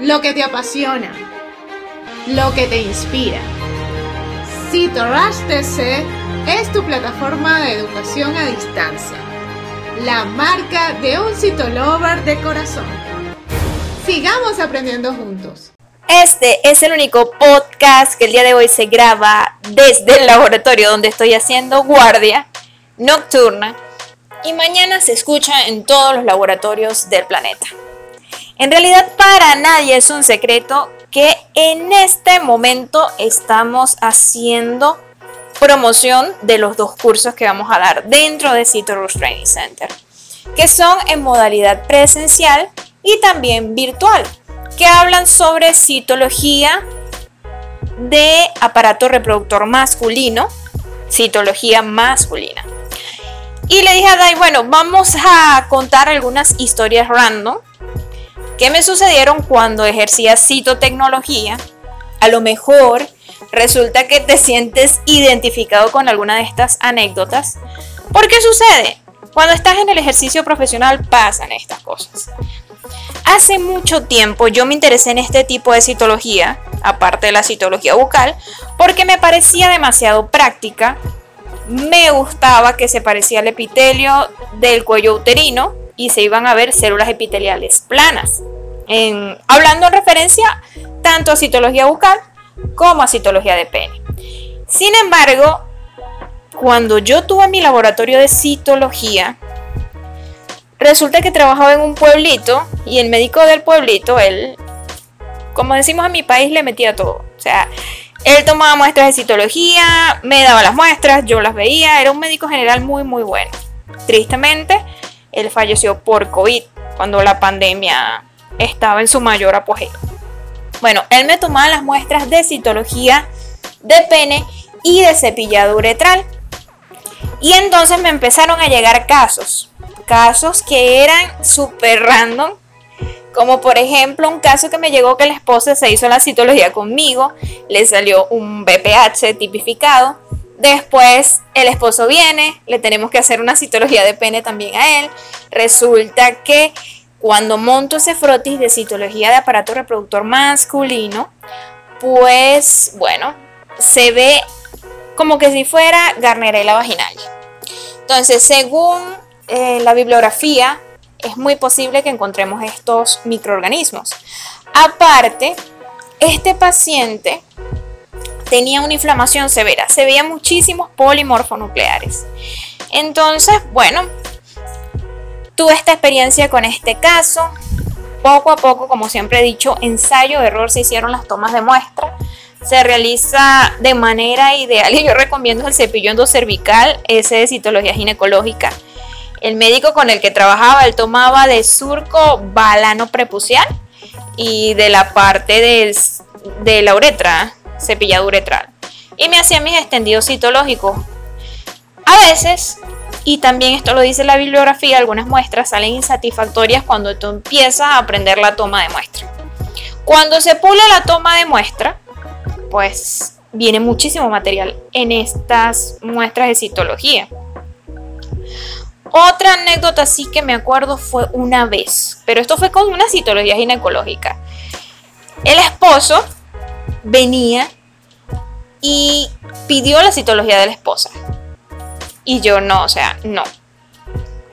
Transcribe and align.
lo 0.00 0.20
que 0.20 0.34
te 0.34 0.42
apasiona, 0.42 1.10
lo 2.26 2.52
que 2.54 2.66
te 2.66 2.82
inspira. 2.82 3.40
CitoRush 4.70 5.46
TC 5.48 6.04
es 6.48 6.70
tu 6.72 6.82
plataforma 6.84 7.60
de 7.60 7.72
educación 7.72 8.36
a 8.36 8.46
distancia, 8.46 9.16
la 10.04 10.24
marca 10.24 10.92
de 11.00 11.18
un 11.18 11.34
citolover 11.34 12.22
de 12.24 12.38
corazón. 12.42 12.84
Sigamos 14.04 14.60
aprendiendo 14.60 15.14
juntos. 15.14 15.72
Este 16.08 16.60
es 16.68 16.82
el 16.82 16.92
único 16.92 17.32
podcast 17.32 18.18
que 18.18 18.26
el 18.26 18.32
día 18.32 18.42
de 18.42 18.54
hoy 18.54 18.68
se 18.68 18.86
graba 18.86 19.58
desde 19.70 20.20
el 20.20 20.26
laboratorio 20.26 20.90
donde 20.90 21.08
estoy 21.08 21.32
haciendo 21.34 21.82
guardia 21.84 22.46
nocturna 22.98 23.74
y 24.44 24.52
mañana 24.52 25.00
se 25.00 25.12
escucha 25.12 25.66
en 25.66 25.84
todos 25.84 26.16
los 26.16 26.24
laboratorios 26.24 27.08
del 27.08 27.24
planeta. 27.26 27.66
En 28.58 28.70
realidad 28.70 29.12
para 29.18 29.54
nadie 29.56 29.96
es 29.96 30.08
un 30.08 30.24
secreto 30.24 30.90
que 31.10 31.36
en 31.52 31.92
este 31.92 32.40
momento 32.40 33.06
estamos 33.18 33.96
haciendo 34.00 34.98
promoción 35.60 36.32
de 36.40 36.56
los 36.56 36.76
dos 36.78 36.96
cursos 36.96 37.34
que 37.34 37.44
vamos 37.44 37.70
a 37.70 37.78
dar 37.78 38.04
dentro 38.04 38.52
de 38.52 38.64
Citrus 38.64 39.12
Training 39.12 39.44
Center, 39.44 39.88
que 40.56 40.68
son 40.68 40.96
en 41.08 41.22
modalidad 41.22 41.86
presencial 41.86 42.70
y 43.02 43.20
también 43.20 43.74
virtual 43.74 44.22
que 44.78 44.86
hablan 44.86 45.26
sobre 45.26 45.74
citología 45.74 46.82
de 47.98 48.38
aparato 48.62 49.08
reproductor 49.08 49.66
masculino, 49.66 50.48
citología 51.10 51.82
masculina. 51.82 52.64
Y 53.68 53.82
le 53.82 53.92
dije 53.94 54.08
a 54.08 54.16
Dai, 54.16 54.34
bueno, 54.34 54.64
vamos 54.64 55.14
a 55.16 55.66
contar 55.68 56.08
algunas 56.08 56.58
historias 56.58 57.08
random 57.08 57.58
que 58.58 58.70
me 58.70 58.82
sucedieron 58.82 59.42
cuando 59.42 59.84
ejercía 59.84 60.36
citotecnología. 60.36 61.56
A 62.20 62.28
lo 62.28 62.40
mejor 62.40 63.06
resulta 63.52 64.08
que 64.08 64.20
te 64.20 64.38
sientes 64.38 65.00
identificado 65.06 65.92
con 65.92 66.08
alguna 66.08 66.36
de 66.36 66.42
estas 66.42 66.78
anécdotas. 66.80 67.58
¿Por 68.12 68.28
qué 68.28 68.36
sucede? 68.40 68.98
Cuando 69.34 69.54
estás 69.54 69.78
en 69.78 69.88
el 69.88 69.98
ejercicio 69.98 70.44
profesional 70.44 71.04
pasan 71.04 71.52
estas 71.52 71.80
cosas. 71.80 72.30
Hace 73.24 73.58
mucho 73.58 74.04
tiempo 74.04 74.48
yo 74.48 74.64
me 74.64 74.74
interesé 74.74 75.10
en 75.10 75.18
este 75.18 75.44
tipo 75.44 75.72
de 75.72 75.80
citología, 75.80 76.60
aparte 76.82 77.26
de 77.26 77.32
la 77.32 77.42
citología 77.42 77.94
bucal, 77.94 78.36
porque 78.78 79.04
me 79.04 79.18
parecía 79.18 79.68
demasiado 79.68 80.28
práctica. 80.30 80.96
Me 81.68 82.10
gustaba 82.12 82.76
que 82.76 82.88
se 82.88 83.00
parecía 83.00 83.40
al 83.40 83.48
epitelio 83.48 84.28
del 84.60 84.84
cuello 84.84 85.16
uterino 85.16 85.74
y 85.96 86.10
se 86.10 86.22
iban 86.22 86.46
a 86.46 86.54
ver 86.54 86.72
células 86.72 87.08
epiteliales 87.08 87.84
planas. 87.86 88.42
hablando 89.48 89.86
en 89.86 89.92
referencia 89.92 90.62
tanto 91.02 91.32
a 91.32 91.36
citología 91.36 91.86
bucal 91.86 92.18
como 92.74 93.02
a 93.02 93.08
citología 93.08 93.56
de 93.56 93.66
pene. 93.66 94.00
Sin 94.68 94.94
embargo, 94.94 95.60
cuando 96.56 96.98
yo 96.98 97.24
tuve 97.24 97.48
mi 97.48 97.60
laboratorio 97.60 98.18
de 98.18 98.28
citología, 98.28 99.36
Resulta 100.78 101.22
que 101.22 101.30
trabajaba 101.30 101.72
en 101.72 101.80
un 101.80 101.94
pueblito 101.94 102.66
y 102.84 102.98
el 102.98 103.08
médico 103.08 103.40
del 103.40 103.62
pueblito, 103.62 104.18
él, 104.18 104.56
como 105.54 105.74
decimos 105.74 106.04
en 106.06 106.12
mi 106.12 106.22
país, 106.22 106.52
le 106.52 106.62
metía 106.62 106.94
todo. 106.94 107.24
O 107.36 107.40
sea, 107.40 107.68
él 108.24 108.44
tomaba 108.44 108.76
muestras 108.76 109.06
de 109.06 109.22
citología, 109.22 110.20
me 110.22 110.44
daba 110.44 110.62
las 110.62 110.74
muestras, 110.74 111.24
yo 111.24 111.40
las 111.40 111.54
veía, 111.54 112.00
era 112.02 112.10
un 112.10 112.18
médico 112.18 112.48
general 112.48 112.82
muy, 112.82 113.04
muy 113.04 113.22
bueno. 113.22 113.50
Tristemente, 114.06 114.84
él 115.36 115.50
falleció 115.50 116.00
por 116.00 116.30
COVID 116.30 116.62
cuando 116.96 117.22
la 117.22 117.38
pandemia 117.38 118.24
estaba 118.58 119.00
en 119.00 119.08
su 119.08 119.20
mayor 119.20 119.54
apogeo. 119.54 119.92
Bueno, 120.80 121.02
él 121.10 121.26
me 121.26 121.38
tomaba 121.38 121.68
las 121.68 121.82
muestras 121.82 122.28
de 122.28 122.42
citología 122.42 123.28
de 123.82 124.04
pene 124.10 124.44
y 124.82 125.02
de 125.02 125.14
cepillado 125.14 125.76
uretral. 125.76 126.24
Y 127.40 127.52
entonces 127.52 128.00
me 128.00 128.08
empezaron 128.08 128.60
a 128.60 128.66
llegar 128.66 129.06
casos 129.06 129.70
casos 130.06 130.62
que 130.62 131.04
eran 131.04 131.44
súper 131.44 132.02
random. 132.02 132.52
Como 133.34 133.60
por 133.60 133.76
ejemplo 133.76 134.30
un 134.30 134.40
caso 134.40 134.70
que 134.70 134.78
me 134.78 134.90
llegó 134.90 135.18
que 135.18 135.26
la 135.26 135.34
esposa 135.34 135.74
se 135.74 135.90
hizo 135.90 136.08
la 136.08 136.20
citología 136.20 136.72
conmigo, 136.72 137.34
le 137.68 137.84
salió 137.84 138.26
un 138.28 138.64
BPH 138.64 139.36
tipificado. 139.38 140.16
Después 140.58 141.40
el 141.54 141.68
esposo 141.68 142.06
viene, 142.06 142.60
le 142.66 142.78
tenemos 142.78 143.10
que 143.10 143.18
hacer 143.18 143.40
una 143.40 143.56
citología 143.56 144.04
de 144.04 144.14
pene 144.14 144.42
también 144.42 144.74
a 144.74 145.00
él. 145.00 145.10
Resulta 145.50 146.42
que 146.42 146.72
cuando 147.18 147.58
monto 147.58 147.96
ese 147.96 148.14
frotis 148.14 148.58
de 148.58 148.70
citología 148.70 149.28
de 149.30 149.36
aparato 149.36 149.74
reproductor 149.74 150.24
masculino, 150.24 151.30
pues 152.00 152.92
bueno, 152.96 153.34
se 153.78 154.12
ve 154.12 154.40
como 155.16 155.38
que 155.38 155.50
si 155.50 155.64
fuera 155.64 156.14
garnerela 156.18 156.74
vaginal. 156.74 157.14
Entonces, 158.00 158.42
según 158.42 159.02
en 159.48 159.84
la 159.84 159.94
bibliografía 159.94 160.80
es 161.18 161.36
muy 161.36 161.56
posible 161.56 162.02
que 162.02 162.10
encontremos 162.10 162.62
estos 162.62 163.20
microorganismos. 163.24 164.14
Aparte, 164.74 165.56
este 166.20 166.54
paciente 166.54 167.42
tenía 168.48 168.80
una 168.80 168.94
inflamación 168.94 169.50
severa, 169.50 169.88
se 169.88 170.04
veían 170.04 170.28
muchísimos 170.28 170.90
polimorfonucleares. 170.96 172.26
Entonces, 172.90 173.60
bueno, 173.72 174.02
tuve 175.54 175.74
esta 175.74 175.92
experiencia 175.92 176.48
con 176.48 176.64
este 176.64 176.96
caso. 176.96 177.42
Poco 178.22 178.50
a 178.50 178.56
poco, 178.56 178.88
como 178.88 179.08
siempre 179.08 179.40
he 179.40 179.42
dicho, 179.42 179.76
ensayo, 179.80 180.40
error, 180.42 180.70
se 180.70 180.80
hicieron 180.80 181.12
las 181.12 181.28
tomas 181.28 181.52
de 181.52 181.60
muestra. 181.60 182.16
Se 182.64 182.82
realiza 182.82 183.72
de 183.80 183.94
manera 183.94 184.56
ideal 184.56 184.92
y 184.92 185.04
yo 185.04 185.14
recomiendo 185.14 185.66
el 185.68 185.74
cepillo 185.74 186.10
endocervical, 186.10 187.00
ese 187.06 187.36
de 187.36 187.46
citología 187.46 187.94
ginecológica 187.94 188.70
el 189.40 189.56
médico 189.56 189.92
con 189.92 190.10
el 190.10 190.20
que 190.20 190.30
trabajaba, 190.30 190.86
él 190.86 190.94
tomaba 190.94 191.46
de 191.46 191.62
surco 191.62 192.40
balano 192.52 193.08
prepucial 193.08 193.66
y 194.36 194.74
de 194.74 194.88
la 194.88 195.12
parte 195.14 195.92
de 196.62 196.82
la 196.82 196.94
uretra, 196.94 197.54
cepillado 197.78 198.26
uretral. 198.26 198.68
Y 199.16 199.28
me 199.28 199.38
hacía 199.38 199.60
mis 199.60 199.78
extendidos 199.78 200.26
citológicos. 200.26 200.96
A 202.04 202.18
veces, 202.28 202.78
y 203.24 203.38
también 203.38 203.74
esto 203.74 203.94
lo 203.94 204.00
dice 204.00 204.24
la 204.24 204.36
bibliografía, 204.36 204.98
algunas 204.98 205.26
muestras 205.26 205.70
salen 205.70 205.94
insatisfactorias 205.94 206.84
cuando 206.84 207.16
tú 207.16 207.28
empiezas 207.28 207.88
a 207.88 207.98
aprender 207.98 208.38
la 208.38 208.56
toma 208.56 208.82
de 208.82 208.88
muestra. 208.90 209.32
Cuando 210.04 210.40
se 210.40 210.54
pula 210.54 210.82
la 210.88 211.02
toma 211.02 211.36
de 211.36 211.46
muestra, 211.46 211.98
pues 212.70 213.38
viene 213.52 213.80
muchísimo 213.80 214.28
material 214.28 214.76
en 214.92 215.10
estas 215.12 215.98
muestras 216.02 216.48
de 216.48 216.54
citología. 216.54 217.28
Otra 219.10 219.54
anécdota 219.54 220.04
sí 220.04 220.26
que 220.32 220.42
me 220.42 220.54
acuerdo 220.54 220.98
fue 220.98 221.26
una 221.32 221.64
vez, 221.64 222.18
pero 222.26 222.40
esto 222.40 222.56
fue 222.56 222.70
con 222.70 222.88
una 222.88 223.08
citología 223.08 223.56
ginecológica. 223.56 224.36
El 225.44 225.58
esposo 225.58 226.24
venía 227.06 227.68
y 228.80 229.30
pidió 229.68 230.02
la 230.02 230.12
citología 230.12 230.58
de 230.60 230.66
la 230.66 230.72
esposa. 230.72 231.10
Y 232.24 232.40
yo 232.40 232.60
no, 232.60 232.84
o 232.84 232.88
sea, 232.88 233.18
no. 233.24 233.44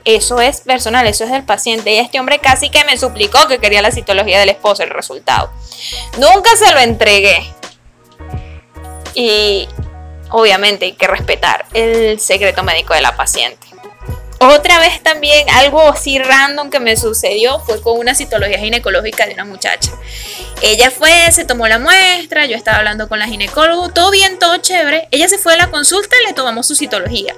Eso 0.04 0.40
es 0.40 0.60
personal, 0.60 1.06
eso 1.06 1.24
es 1.24 1.30
del 1.30 1.44
paciente. 1.44 1.92
Y 1.92 1.98
este 1.98 2.20
hombre 2.20 2.38
casi 2.38 2.70
que 2.70 2.84
me 2.84 2.96
suplicó 2.96 3.48
que 3.48 3.58
quería 3.58 3.82
la 3.82 3.90
citología 3.90 4.38
del 4.38 4.50
esposo, 4.50 4.82
el 4.82 4.90
resultado. 4.90 5.50
Nunca 6.18 6.50
se 6.56 6.72
lo 6.72 6.78
entregué. 6.78 7.52
Y 9.14 9.68
obviamente 10.30 10.86
hay 10.86 10.92
que 10.92 11.06
respetar 11.06 11.66
el 11.72 12.20
secreto 12.20 12.62
médico 12.62 12.94
de 12.94 13.00
la 13.00 13.16
paciente. 13.16 13.63
Otra 14.46 14.78
vez 14.78 15.02
también 15.02 15.48
algo 15.48 15.80
así 15.88 16.18
random 16.18 16.68
que 16.68 16.78
me 16.78 16.98
sucedió 16.98 17.60
fue 17.60 17.80
con 17.80 17.98
una 17.98 18.14
citología 18.14 18.58
ginecológica 18.58 19.24
de 19.24 19.32
una 19.32 19.46
muchacha. 19.46 19.90
Ella 20.60 20.90
fue, 20.90 21.32
se 21.32 21.46
tomó 21.46 21.66
la 21.66 21.78
muestra, 21.78 22.44
yo 22.44 22.54
estaba 22.54 22.76
hablando 22.76 23.08
con 23.08 23.18
la 23.18 23.26
ginecóloga, 23.26 23.94
todo 23.94 24.10
bien, 24.10 24.38
todo 24.38 24.58
chévere. 24.58 25.08
Ella 25.12 25.28
se 25.28 25.38
fue 25.38 25.54
a 25.54 25.56
la 25.56 25.70
consulta 25.70 26.14
y 26.20 26.26
le 26.26 26.34
tomamos 26.34 26.66
su 26.66 26.74
citología. 26.74 27.34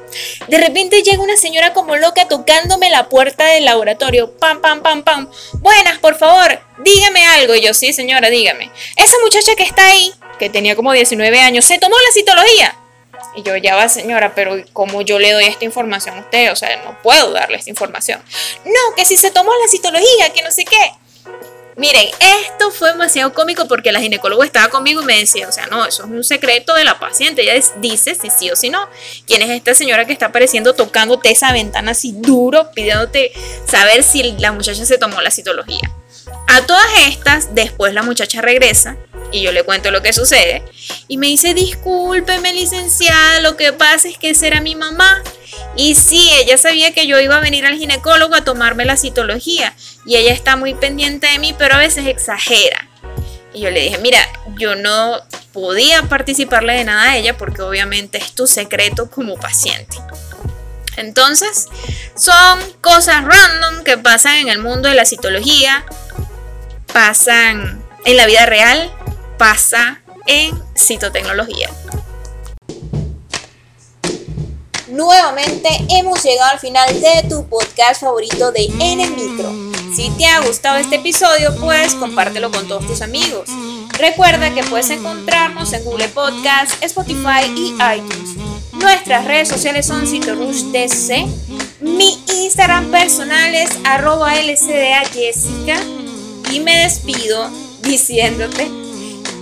De 0.48 0.58
repente 0.58 1.04
llega 1.04 1.22
una 1.22 1.36
señora 1.36 1.72
como 1.72 1.94
loca 1.94 2.26
tocándome 2.26 2.90
la 2.90 3.08
puerta 3.08 3.44
del 3.46 3.66
laboratorio. 3.66 4.32
Pam, 4.32 4.60
pam, 4.60 4.82
pam, 4.82 5.04
pam. 5.04 5.30
Buenas, 5.60 5.98
por 5.98 6.16
favor, 6.16 6.60
dígame 6.78 7.24
algo. 7.24 7.54
Y 7.54 7.60
yo, 7.60 7.72
sí, 7.72 7.92
señora, 7.92 8.30
dígame. 8.30 8.72
Esa 8.96 9.16
muchacha 9.22 9.54
que 9.54 9.62
está 9.62 9.86
ahí, 9.86 10.12
que 10.40 10.50
tenía 10.50 10.74
como 10.74 10.92
19 10.92 11.38
años, 11.38 11.64
se 11.64 11.78
tomó 11.78 11.94
la 11.96 12.12
citología. 12.12 12.76
Y 13.36 13.42
yo, 13.42 13.54
ya 13.56 13.76
va 13.76 13.88
señora, 13.88 14.34
pero 14.34 14.56
¿cómo 14.72 15.02
yo 15.02 15.18
le 15.18 15.30
doy 15.32 15.44
esta 15.44 15.66
información 15.66 16.16
a 16.16 16.20
usted? 16.20 16.50
O 16.50 16.56
sea, 16.56 16.82
no 16.84 17.00
puedo 17.02 17.32
darle 17.32 17.58
esta 17.58 17.70
información. 17.70 18.20
No, 18.64 18.94
que 18.96 19.04
si 19.04 19.16
se 19.16 19.30
tomó 19.30 19.52
la 19.62 19.68
citología, 19.68 20.32
que 20.34 20.42
no 20.42 20.50
sé 20.50 20.64
qué. 20.64 20.92
Miren, 21.76 22.08
esto 22.18 22.70
fue 22.70 22.92
demasiado 22.92 23.34
cómico 23.34 23.68
porque 23.68 23.92
la 23.92 24.00
ginecóloga 24.00 24.46
estaba 24.46 24.68
conmigo 24.68 25.02
y 25.02 25.04
me 25.04 25.18
decía, 25.18 25.46
o 25.46 25.52
sea, 25.52 25.66
no, 25.66 25.84
eso 25.84 26.04
es 26.04 26.10
un 26.10 26.24
secreto 26.24 26.74
de 26.74 26.84
la 26.84 26.98
paciente. 26.98 27.42
Ella 27.42 27.62
dice 27.76 28.14
si 28.14 28.30
sí 28.30 28.50
o 28.50 28.56
si 28.56 28.70
no. 28.70 28.88
¿Quién 29.26 29.42
es 29.42 29.50
esta 29.50 29.74
señora 29.74 30.06
que 30.06 30.14
está 30.14 30.26
apareciendo 30.26 30.74
tocándote 30.74 31.30
esa 31.30 31.52
ventana 31.52 31.90
así 31.90 32.14
duro, 32.16 32.70
pidiéndote 32.72 33.32
saber 33.66 34.02
si 34.02 34.22
la 34.38 34.52
muchacha 34.52 34.86
se 34.86 34.96
tomó 34.96 35.20
la 35.20 35.30
citología? 35.30 35.92
A 36.48 36.64
todas 36.64 36.86
estas, 37.06 37.54
después 37.54 37.92
la 37.92 38.02
muchacha 38.02 38.40
regresa 38.40 38.96
y 39.32 39.42
yo 39.42 39.52
le 39.52 39.64
cuento 39.64 39.90
lo 39.90 40.02
que 40.02 40.12
sucede. 40.12 40.62
Y 41.08 41.18
me 41.18 41.26
dice, 41.26 41.54
discúlpeme 41.54 42.52
licenciada, 42.52 43.40
lo 43.40 43.56
que 43.56 43.72
pasa 43.72 44.08
es 44.08 44.18
que 44.18 44.30
esa 44.30 44.60
mi 44.60 44.74
mamá. 44.74 45.22
Y 45.76 45.94
sí, 45.94 46.30
ella 46.40 46.56
sabía 46.56 46.92
que 46.92 47.06
yo 47.06 47.20
iba 47.20 47.36
a 47.36 47.40
venir 47.40 47.66
al 47.66 47.76
ginecólogo 47.76 48.34
a 48.34 48.44
tomarme 48.44 48.84
la 48.84 48.96
citología. 48.96 49.74
Y 50.06 50.16
ella 50.16 50.32
está 50.32 50.56
muy 50.56 50.74
pendiente 50.74 51.26
de 51.26 51.38
mí, 51.38 51.54
pero 51.58 51.74
a 51.74 51.78
veces 51.78 52.06
exagera. 52.06 52.88
Y 53.52 53.60
yo 53.60 53.70
le 53.70 53.80
dije, 53.80 53.98
mira, 53.98 54.20
yo 54.58 54.74
no 54.74 55.20
podía 55.52 56.02
participarle 56.02 56.74
de 56.74 56.84
nada 56.84 57.12
a 57.12 57.16
ella 57.16 57.36
porque 57.36 57.62
obviamente 57.62 58.18
es 58.18 58.32
tu 58.32 58.46
secreto 58.46 59.10
como 59.10 59.36
paciente. 59.36 59.96
Entonces, 60.96 61.66
son 62.16 62.58
cosas 62.80 63.24
random 63.24 63.84
que 63.84 63.98
pasan 63.98 64.36
en 64.36 64.48
el 64.48 64.58
mundo 64.58 64.88
de 64.88 64.94
la 64.94 65.04
citología, 65.04 65.84
pasan 66.92 67.82
en 68.04 68.16
la 68.16 68.26
vida 68.26 68.46
real, 68.46 68.90
pasa 69.38 70.00
en 70.26 70.60
citotecnología. 70.74 71.70
Nuevamente 74.88 75.68
hemos 75.90 76.22
llegado 76.22 76.52
al 76.52 76.58
final 76.58 76.88
de 77.00 77.28
tu 77.28 77.46
podcast 77.48 78.00
favorito 78.00 78.52
de 78.52 78.64
En 78.80 79.00
el 79.00 79.10
Micro. 79.10 79.52
Si 79.94 80.10
te 80.10 80.26
ha 80.26 80.40
gustado 80.40 80.78
este 80.78 80.96
episodio, 80.96 81.54
pues 81.56 81.94
compártelo 81.94 82.50
con 82.50 82.66
todos 82.68 82.86
tus 82.86 83.02
amigos. 83.02 83.48
Recuerda 83.98 84.54
que 84.54 84.62
puedes 84.64 84.90
encontrarnos 84.90 85.72
en 85.72 85.84
Google 85.84 86.08
Podcast, 86.08 86.82
Spotify 86.82 87.44
y 87.56 87.74
iTunes. 87.94 88.36
Nuestras 88.72 89.24
redes 89.24 89.48
sociales 89.48 89.86
son 89.86 90.06
CitoRushDC. 90.06 91.26
Mi 91.80 92.18
Instagram 92.42 92.90
personal 92.90 93.54
es 93.54 93.70
arroba 93.84 94.32
Jessica. 94.32 95.80
Y 96.52 96.60
me 96.60 96.84
despido 96.84 97.50
diciéndote 97.82 98.85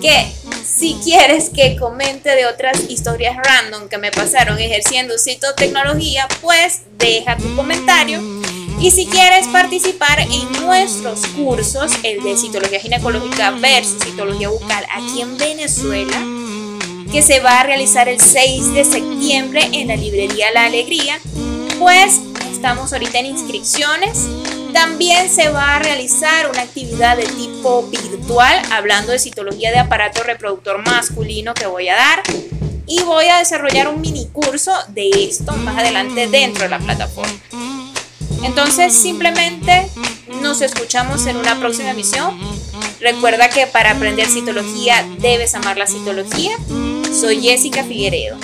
que 0.05 0.27
si 0.63 0.99
quieres 1.03 1.49
que 1.49 1.77
comente 1.77 2.37
de 2.37 2.45
otras 2.45 2.91
historias 2.91 3.39
random 3.43 3.89
que 3.89 3.97
me 3.97 4.11
pasaron 4.11 4.59
ejerciendo 4.59 5.17
citotecnología, 5.17 6.29
pues 6.43 6.83
deja 6.99 7.39
tu 7.39 7.57
comentario. 7.57 8.21
Y 8.83 8.91
si 8.91 9.07
quieres 9.07 9.47
participar 9.47 10.21
en 10.21 10.53
nuestros 10.61 11.27
cursos, 11.29 11.91
el 12.03 12.23
de 12.23 12.37
citología 12.37 12.81
ginecológica 12.81 13.53
versus 13.53 14.05
citología 14.05 14.51
bucal 14.51 14.85
aquí 14.95 15.23
en 15.23 15.39
Venezuela, 15.39 16.23
que 17.11 17.23
se 17.23 17.41
va 17.41 17.61
a 17.61 17.63
realizar 17.63 18.07
el 18.07 18.21
6 18.21 18.75
de 18.75 18.85
septiembre 18.85 19.71
en 19.73 19.89
la 19.89 19.97
librería 19.97 20.51
La 20.53 20.67
Alegría, 20.67 21.19
pues 21.79 22.21
estamos 22.53 22.93
ahorita 22.93 23.21
en 23.21 23.27
inscripciones 23.27 24.29
también 24.75 25.31
se 25.31 25.49
va 25.51 25.77
a 25.77 25.79
realizar 25.79 26.51
una 26.51 26.63
actividad 26.63 27.17
de 27.17 27.27
tipo 27.27 27.85
virtual, 27.85 28.61
hablando 28.73 29.13
de 29.13 29.21
citología 29.21 29.71
de 29.71 29.79
aparato 29.79 30.23
reproductor 30.25 30.85
masculino 30.85 31.55
que 31.55 31.67
voy 31.67 31.89
a 31.89 31.95
dar. 31.95 32.23
Y 32.87 33.01
voy 33.05 33.27
a 33.27 33.39
desarrollar 33.39 33.89
un 33.89 34.01
mini 34.03 34.27
curso 34.27 34.73
de 34.89 35.09
esto 35.09 35.53
más 35.53 35.79
adelante 35.79 36.27
dentro 36.27 36.65
de 36.65 36.69
la 36.69 36.81
plataforma. 36.81 37.33
Entonces 38.43 38.93
simplemente 38.93 39.89
nos 40.43 40.61
escuchamos 40.61 41.25
en 41.27 41.37
una 41.37 41.59
próxima 41.59 41.91
emisión. 41.91 42.37
Recuerda 43.01 43.49
que 43.49 43.67
para 43.69 43.93
aprender 43.93 44.27
citología 44.27 45.07
debes 45.19 45.55
amar 45.55 45.79
la 45.79 45.87
citología. 45.87 46.57
Soy 47.19 47.41
Jessica 47.41 47.85
Figueredo. 47.85 48.37